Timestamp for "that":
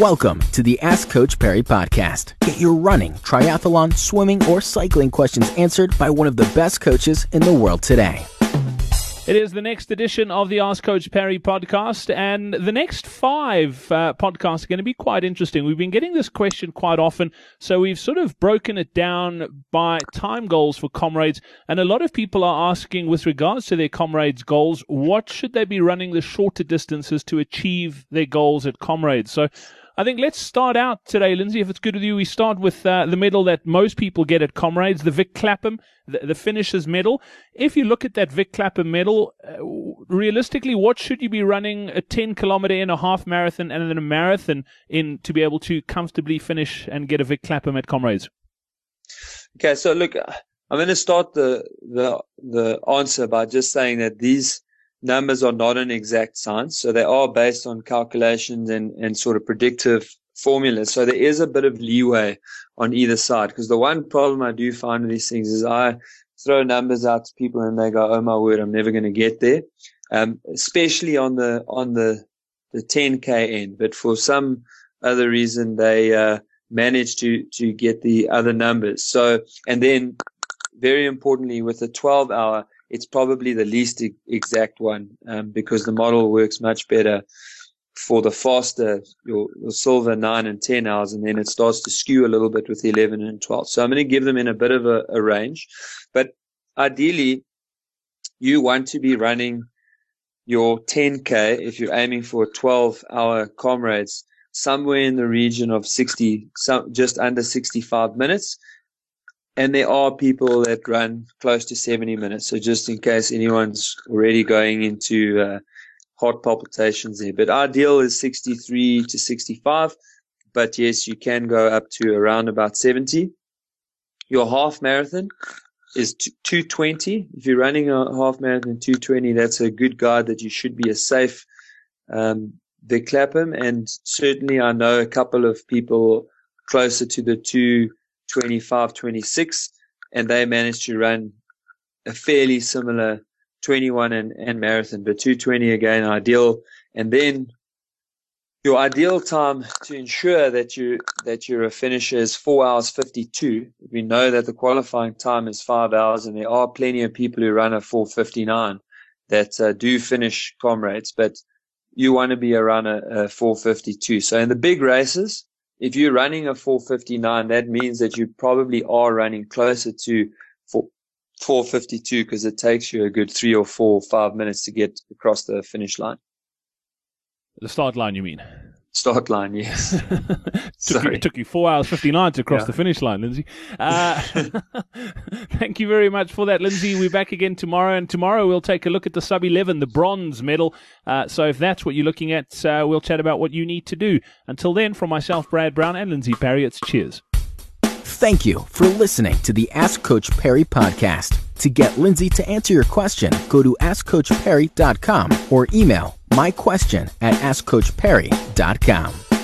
33.44-33.64, 38.12-38.30, 54.00-54.18, 110.64-110.86, 130.26-130.42, 150.50-150.76, 151.24-151.48, 154.32-154.46, 159.28-159.60, 167.48-167.68, 167.98-168.16, 186.46-186.62